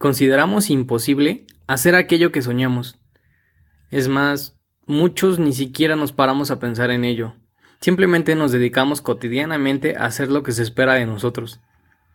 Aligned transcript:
Consideramos 0.00 0.70
imposible 0.70 1.44
hacer 1.66 1.94
aquello 1.94 2.32
que 2.32 2.40
soñamos. 2.40 2.98
Es 3.90 4.08
más, 4.08 4.58
muchos 4.86 5.38
ni 5.38 5.52
siquiera 5.52 5.94
nos 5.94 6.12
paramos 6.12 6.50
a 6.50 6.58
pensar 6.58 6.90
en 6.90 7.04
ello. 7.04 7.34
Simplemente 7.82 8.34
nos 8.34 8.50
dedicamos 8.50 9.02
cotidianamente 9.02 9.98
a 9.98 10.06
hacer 10.06 10.30
lo 10.30 10.42
que 10.42 10.52
se 10.52 10.62
espera 10.62 10.94
de 10.94 11.04
nosotros. 11.04 11.60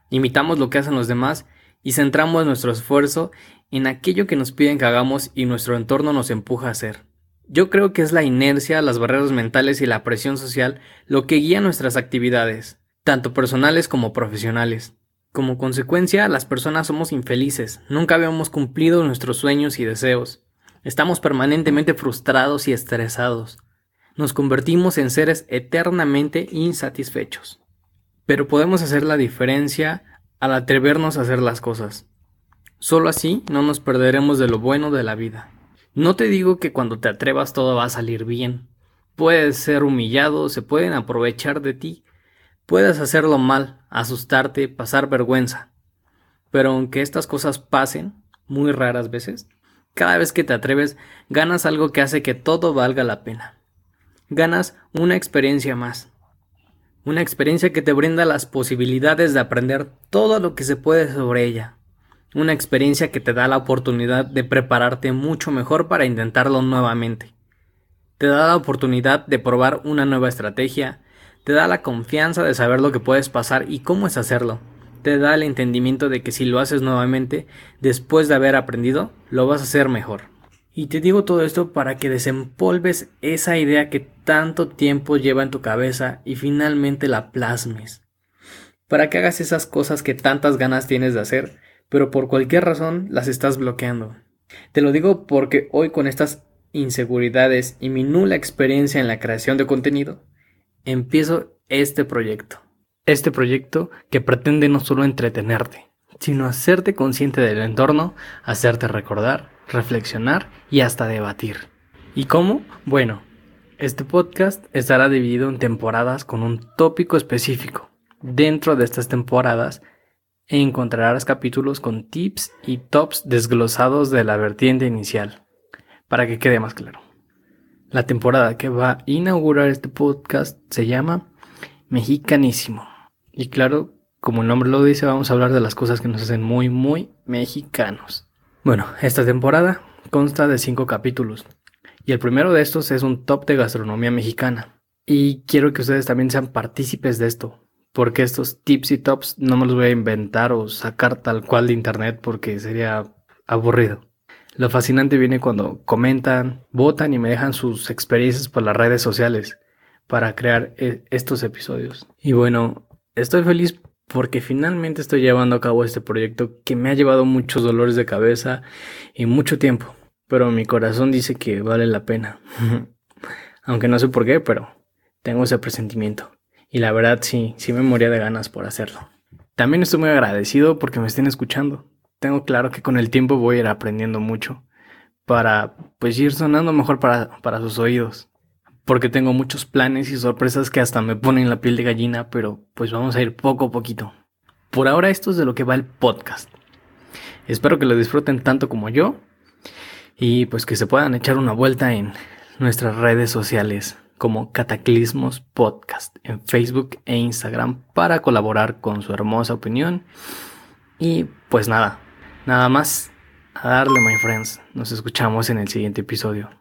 Imitamos 0.09 0.57
lo 0.57 0.71
que 0.71 0.79
hacen 0.79 0.95
los 0.95 1.07
demás 1.07 1.45
y 1.83 1.91
centramos 1.91 2.43
nuestro 2.47 2.71
esfuerzo 2.71 3.29
en 3.69 3.85
aquello 3.85 4.25
que 4.25 4.35
nos 4.35 4.51
piden 4.51 4.79
que 4.79 4.85
hagamos 4.85 5.29
y 5.35 5.45
nuestro 5.45 5.77
entorno 5.77 6.11
nos 6.11 6.31
empuja 6.31 6.69
a 6.69 6.71
hacer. 6.71 7.05
Yo 7.47 7.69
creo 7.69 7.93
que 7.93 8.01
es 8.01 8.11
la 8.11 8.23
inercia, 8.23 8.81
las 8.81 8.97
barreras 8.97 9.31
mentales 9.31 9.79
y 9.81 9.85
la 9.85 10.03
presión 10.03 10.39
social 10.39 10.81
lo 11.05 11.27
que 11.27 11.35
guía 11.35 11.61
nuestras 11.61 11.97
actividades, 11.97 12.79
tanto 13.03 13.35
personales 13.35 13.87
como 13.87 14.11
profesionales. 14.11 14.95
Como 15.35 15.57
consecuencia, 15.57 16.29
las 16.29 16.45
personas 16.45 16.87
somos 16.87 17.11
infelices, 17.11 17.81
nunca 17.89 18.15
habíamos 18.15 18.49
cumplido 18.49 19.03
nuestros 19.03 19.35
sueños 19.35 19.79
y 19.79 19.83
deseos. 19.83 20.45
Estamos 20.85 21.19
permanentemente 21.19 21.93
frustrados 21.93 22.69
y 22.69 22.71
estresados. 22.71 23.57
Nos 24.15 24.31
convertimos 24.31 24.97
en 24.97 25.09
seres 25.09 25.45
eternamente 25.49 26.47
insatisfechos. 26.49 27.59
Pero 28.25 28.47
podemos 28.47 28.81
hacer 28.81 29.03
la 29.03 29.17
diferencia 29.17 30.05
al 30.39 30.53
atrevernos 30.53 31.17
a 31.17 31.23
hacer 31.23 31.41
las 31.41 31.59
cosas. 31.59 32.07
Solo 32.79 33.09
así 33.09 33.43
no 33.51 33.61
nos 33.61 33.81
perderemos 33.81 34.39
de 34.39 34.47
lo 34.47 34.59
bueno 34.59 34.89
de 34.89 35.03
la 35.03 35.15
vida. 35.15 35.51
No 35.93 36.15
te 36.15 36.29
digo 36.29 36.59
que 36.59 36.71
cuando 36.71 36.99
te 36.99 37.09
atrevas 37.09 37.51
todo 37.51 37.75
va 37.75 37.83
a 37.83 37.89
salir 37.89 38.23
bien. 38.23 38.69
Puedes 39.17 39.57
ser 39.57 39.83
humillado, 39.83 40.47
se 40.47 40.61
pueden 40.61 40.93
aprovechar 40.93 41.61
de 41.61 41.73
ti, 41.73 42.04
Puedes 42.65 42.99
hacerlo 42.99 43.37
mal, 43.37 43.79
asustarte, 43.89 44.67
pasar 44.67 45.07
vergüenza. 45.07 45.69
Pero 46.49 46.71
aunque 46.71 47.01
estas 47.01 47.27
cosas 47.27 47.59
pasen, 47.59 48.13
muy 48.47 48.71
raras 48.71 49.11
veces, 49.11 49.47
cada 49.93 50.17
vez 50.17 50.33
que 50.33 50.43
te 50.43 50.53
atreves, 50.53 50.97
ganas 51.29 51.65
algo 51.65 51.91
que 51.91 52.01
hace 52.01 52.23
que 52.23 52.33
todo 52.33 52.73
valga 52.73 53.03
la 53.03 53.23
pena. 53.23 53.59
Ganas 54.29 54.75
una 54.93 55.15
experiencia 55.15 55.75
más. 55.75 56.09
Una 57.05 57.21
experiencia 57.21 57.71
que 57.71 57.83
te 57.83 57.93
brinda 57.93 58.25
las 58.25 58.47
posibilidades 58.47 59.35
de 59.35 59.39
aprender 59.39 59.91
todo 60.09 60.39
lo 60.39 60.55
que 60.55 60.63
se 60.63 60.75
puede 60.75 61.13
sobre 61.13 61.43
ella. 61.43 61.75
Una 62.33 62.51
experiencia 62.51 63.11
que 63.11 63.19
te 63.19 63.33
da 63.33 63.47
la 63.47 63.57
oportunidad 63.57 64.25
de 64.25 64.43
prepararte 64.43 65.11
mucho 65.11 65.51
mejor 65.51 65.87
para 65.87 66.05
intentarlo 66.05 66.63
nuevamente. 66.63 67.31
Te 68.17 68.25
da 68.25 68.47
la 68.47 68.55
oportunidad 68.55 69.27
de 69.27 69.37
probar 69.37 69.81
una 69.83 70.05
nueva 70.05 70.29
estrategia, 70.29 70.99
te 71.45 71.53
da 71.53 71.67
la 71.67 71.83
confianza 71.83 72.43
de 72.43 72.55
saber 72.55 72.81
lo 72.81 72.91
que 72.91 72.99
puedes 72.99 73.29
pasar 73.29 73.65
y 73.69 73.79
cómo 73.79 74.07
es 74.07 74.17
hacerlo. 74.17 74.59
Te 75.03 75.19
da 75.19 75.35
el 75.35 75.43
entendimiento 75.43 76.09
de 76.09 76.23
que 76.23 76.31
si 76.31 76.43
lo 76.43 76.59
haces 76.59 76.81
nuevamente, 76.81 77.45
después 77.79 78.27
de 78.27 78.33
haber 78.33 78.55
aprendido, 78.55 79.11
lo 79.29 79.45
vas 79.45 79.61
a 79.61 79.65
hacer 79.65 79.87
mejor. 79.87 80.23
Y 80.73 80.87
te 80.87 81.01
digo 81.01 81.23
todo 81.23 81.43
esto 81.45 81.71
para 81.71 81.97
que 81.97 82.09
desempolves 82.09 83.09
esa 83.21 83.59
idea 83.59 83.91
que 83.91 83.99
tanto 83.99 84.67
tiempo 84.69 85.17
lleva 85.17 85.43
en 85.43 85.51
tu 85.51 85.61
cabeza 85.61 86.21
y 86.25 86.35
finalmente 86.35 87.07
la 87.07 87.31
plasmes. 87.31 88.01
Para 88.87 89.11
que 89.11 89.19
hagas 89.19 89.39
esas 89.39 89.67
cosas 89.67 90.01
que 90.01 90.15
tantas 90.15 90.57
ganas 90.57 90.87
tienes 90.87 91.13
de 91.13 91.21
hacer, 91.21 91.59
pero 91.89 92.09
por 92.09 92.27
cualquier 92.27 92.65
razón 92.65 93.07
las 93.11 93.27
estás 93.27 93.59
bloqueando. 93.59 94.15
Te 94.71 94.81
lo 94.81 94.91
digo 94.91 95.27
porque 95.27 95.69
hoy 95.71 95.91
con 95.91 96.07
estas 96.07 96.43
inseguridades 96.71 97.77
y 97.79 97.89
mi 97.89 98.03
nula 98.03 98.35
experiencia 98.35 98.99
en 98.99 99.07
la 99.07 99.19
creación 99.19 99.57
de 99.57 99.67
contenido, 99.67 100.23
empiezo 100.85 101.51
este 101.67 102.05
proyecto. 102.05 102.61
Este 103.05 103.31
proyecto 103.31 103.89
que 104.09 104.21
pretende 104.21 104.69
no 104.69 104.79
solo 104.79 105.03
entretenerte, 105.03 105.87
sino 106.19 106.45
hacerte 106.45 106.95
consciente 106.95 107.41
del 107.41 107.59
entorno, 107.59 108.15
hacerte 108.43 108.87
recordar, 108.87 109.51
reflexionar 109.67 110.49
y 110.71 110.81
hasta 110.81 111.07
debatir. 111.07 111.57
¿Y 112.15 112.25
cómo? 112.25 112.63
Bueno, 112.85 113.21
este 113.77 114.05
podcast 114.05 114.65
estará 114.73 115.09
dividido 115.09 115.49
en 115.49 115.59
temporadas 115.59 116.23
con 116.23 116.43
un 116.43 116.65
tópico 116.77 117.17
específico. 117.17 117.89
Dentro 118.21 118.75
de 118.75 118.85
estas 118.85 119.07
temporadas 119.07 119.81
encontrarás 120.47 121.25
capítulos 121.25 121.79
con 121.79 122.09
tips 122.09 122.51
y 122.65 122.77
tops 122.77 123.27
desglosados 123.27 124.11
de 124.11 124.23
la 124.23 124.37
vertiente 124.37 124.85
inicial, 124.85 125.45
para 126.07 126.27
que 126.27 126.39
quede 126.39 126.59
más 126.59 126.73
claro. 126.73 127.04
La 127.95 128.05
temporada 128.05 128.57
que 128.57 128.67
va 128.67 128.91
a 128.91 128.97
inaugurar 129.05 129.69
este 129.69 129.87
podcast 129.87 130.59
se 130.69 130.85
llama 130.85 131.29
Mexicanísimo. 131.87 132.85
Y 133.31 133.47
claro, 133.47 133.93
como 134.19 134.41
el 134.41 134.49
nombre 134.49 134.67
lo 134.67 134.83
dice, 134.83 135.05
vamos 135.05 135.29
a 135.29 135.33
hablar 135.33 135.53
de 135.53 135.61
las 135.61 135.75
cosas 135.75 136.01
que 136.01 136.09
nos 136.09 136.21
hacen 136.21 136.43
muy, 136.43 136.67
muy 136.67 137.11
mexicanos. 137.25 138.27
Bueno, 138.65 138.85
esta 139.01 139.23
temporada 139.25 139.81
consta 140.09 140.49
de 140.49 140.57
cinco 140.57 140.85
capítulos. 140.87 141.45
Y 142.03 142.11
el 142.11 142.19
primero 142.19 142.51
de 142.51 142.63
estos 142.63 142.91
es 142.91 143.01
un 143.01 143.23
top 143.23 143.45
de 143.45 143.55
gastronomía 143.55 144.11
mexicana. 144.11 144.81
Y 145.05 145.43
quiero 145.43 145.71
que 145.71 145.79
ustedes 145.79 146.05
también 146.05 146.29
sean 146.29 146.47
partícipes 146.47 147.17
de 147.17 147.27
esto. 147.27 147.65
Porque 147.93 148.23
estos 148.23 148.61
tips 148.61 148.91
y 148.91 148.97
tops 148.97 149.39
no 149.39 149.55
me 149.55 149.67
los 149.67 149.75
voy 149.75 149.85
a 149.85 149.91
inventar 149.91 150.51
o 150.51 150.67
sacar 150.67 151.21
tal 151.21 151.45
cual 151.45 151.67
de 151.67 151.73
internet 151.73 152.19
porque 152.21 152.59
sería 152.59 153.05
aburrido. 153.47 154.01
Lo 154.57 154.69
fascinante 154.69 155.17
viene 155.17 155.39
cuando 155.39 155.81
comentan, 155.83 156.63
votan 156.71 157.13
y 157.13 157.19
me 157.19 157.29
dejan 157.29 157.53
sus 157.53 157.89
experiencias 157.89 158.47
por 158.47 158.63
las 158.63 158.75
redes 158.75 159.01
sociales 159.01 159.59
para 160.07 160.35
crear 160.35 160.73
e, 160.77 161.03
estos 161.09 161.43
episodios. 161.43 162.07
Y 162.19 162.31
bueno, 162.31 162.87
estoy 163.15 163.43
feliz 163.43 163.81
porque 164.07 164.39
finalmente 164.39 165.01
estoy 165.01 165.21
llevando 165.21 165.57
a 165.57 165.61
cabo 165.61 165.83
este 165.83 165.99
proyecto 165.99 166.61
que 166.63 166.75
me 166.75 166.89
ha 166.89 166.93
llevado 166.93 167.25
muchos 167.25 167.63
dolores 167.63 167.95
de 167.95 168.05
cabeza 168.05 168.61
y 169.13 169.25
mucho 169.25 169.59
tiempo, 169.59 169.93
pero 170.27 170.51
mi 170.51 170.65
corazón 170.65 171.11
dice 171.11 171.35
que 171.35 171.61
vale 171.61 171.85
la 171.85 172.05
pena. 172.05 172.39
Aunque 173.63 173.87
no 173.87 173.99
sé 173.99 174.07
por 174.07 174.25
qué, 174.25 174.39
pero 174.39 174.69
tengo 175.21 175.43
ese 175.43 175.57
presentimiento. 175.57 176.31
Y 176.69 176.79
la 176.79 176.91
verdad 176.91 177.19
sí, 177.21 177.55
sí 177.57 177.73
me 177.73 177.81
moría 177.81 178.09
de 178.09 178.19
ganas 178.19 178.47
por 178.47 178.65
hacerlo. 178.65 179.09
También 179.55 179.81
estoy 179.81 179.99
muy 179.99 180.09
agradecido 180.09 180.79
porque 180.79 180.99
me 180.99 181.07
estén 181.07 181.27
escuchando 181.27 181.89
tengo 182.25 182.43
claro 182.43 182.71
que 182.71 182.81
con 182.81 182.97
el 182.97 183.11
tiempo 183.11 183.37
voy 183.37 183.57
a 183.57 183.59
ir 183.59 183.67
aprendiendo 183.67 184.19
mucho 184.19 184.63
para 185.25 185.75
pues 185.99 186.17
ir 186.17 186.33
sonando 186.33 186.73
mejor 186.73 186.99
para, 186.99 187.39
para 187.43 187.59
sus 187.59 187.77
oídos. 187.77 188.29
Porque 188.83 189.09
tengo 189.09 189.31
muchos 189.31 189.65
planes 189.65 190.09
y 190.09 190.17
sorpresas 190.17 190.71
que 190.71 190.79
hasta 190.79 191.03
me 191.03 191.15
ponen 191.15 191.51
la 191.51 191.61
piel 191.61 191.75
de 191.75 191.83
gallina, 191.83 192.31
pero 192.31 192.65
pues 192.73 192.91
vamos 192.91 193.15
a 193.15 193.21
ir 193.21 193.35
poco 193.35 193.65
a 193.65 193.71
poquito. 193.71 194.11
Por 194.71 194.87
ahora 194.87 195.11
esto 195.11 195.29
es 195.29 195.37
de 195.37 195.45
lo 195.45 195.53
que 195.53 195.63
va 195.63 195.75
el 195.75 195.85
podcast. 195.85 196.49
Espero 197.47 197.77
que 197.77 197.85
lo 197.85 197.95
disfruten 197.95 198.41
tanto 198.41 198.69
como 198.69 198.89
yo 198.89 199.17
y 200.17 200.47
pues 200.47 200.65
que 200.65 200.75
se 200.75 200.87
puedan 200.87 201.13
echar 201.13 201.37
una 201.37 201.51
vuelta 201.51 201.93
en 201.93 202.13
nuestras 202.57 202.95
redes 202.95 203.29
sociales 203.29 203.99
como 204.17 204.51
Cataclismos 204.51 205.41
Podcast 205.41 206.17
en 206.23 206.41
Facebook 206.41 206.97
e 207.05 207.17
Instagram 207.17 207.83
para 207.93 208.23
colaborar 208.23 208.81
con 208.81 209.03
su 209.03 209.13
hermosa 209.13 209.53
opinión. 209.53 210.05
Y 210.97 211.25
pues 211.49 211.67
nada, 211.67 211.99
Nada 212.45 212.69
más 212.69 213.09
a 213.55 213.69
darle, 213.69 213.99
my 213.99 214.17
friends. 214.17 214.61
Nos 214.75 214.91
escuchamos 214.91 215.49
en 215.49 215.57
el 215.57 215.67
siguiente 215.67 216.01
episodio. 216.01 216.51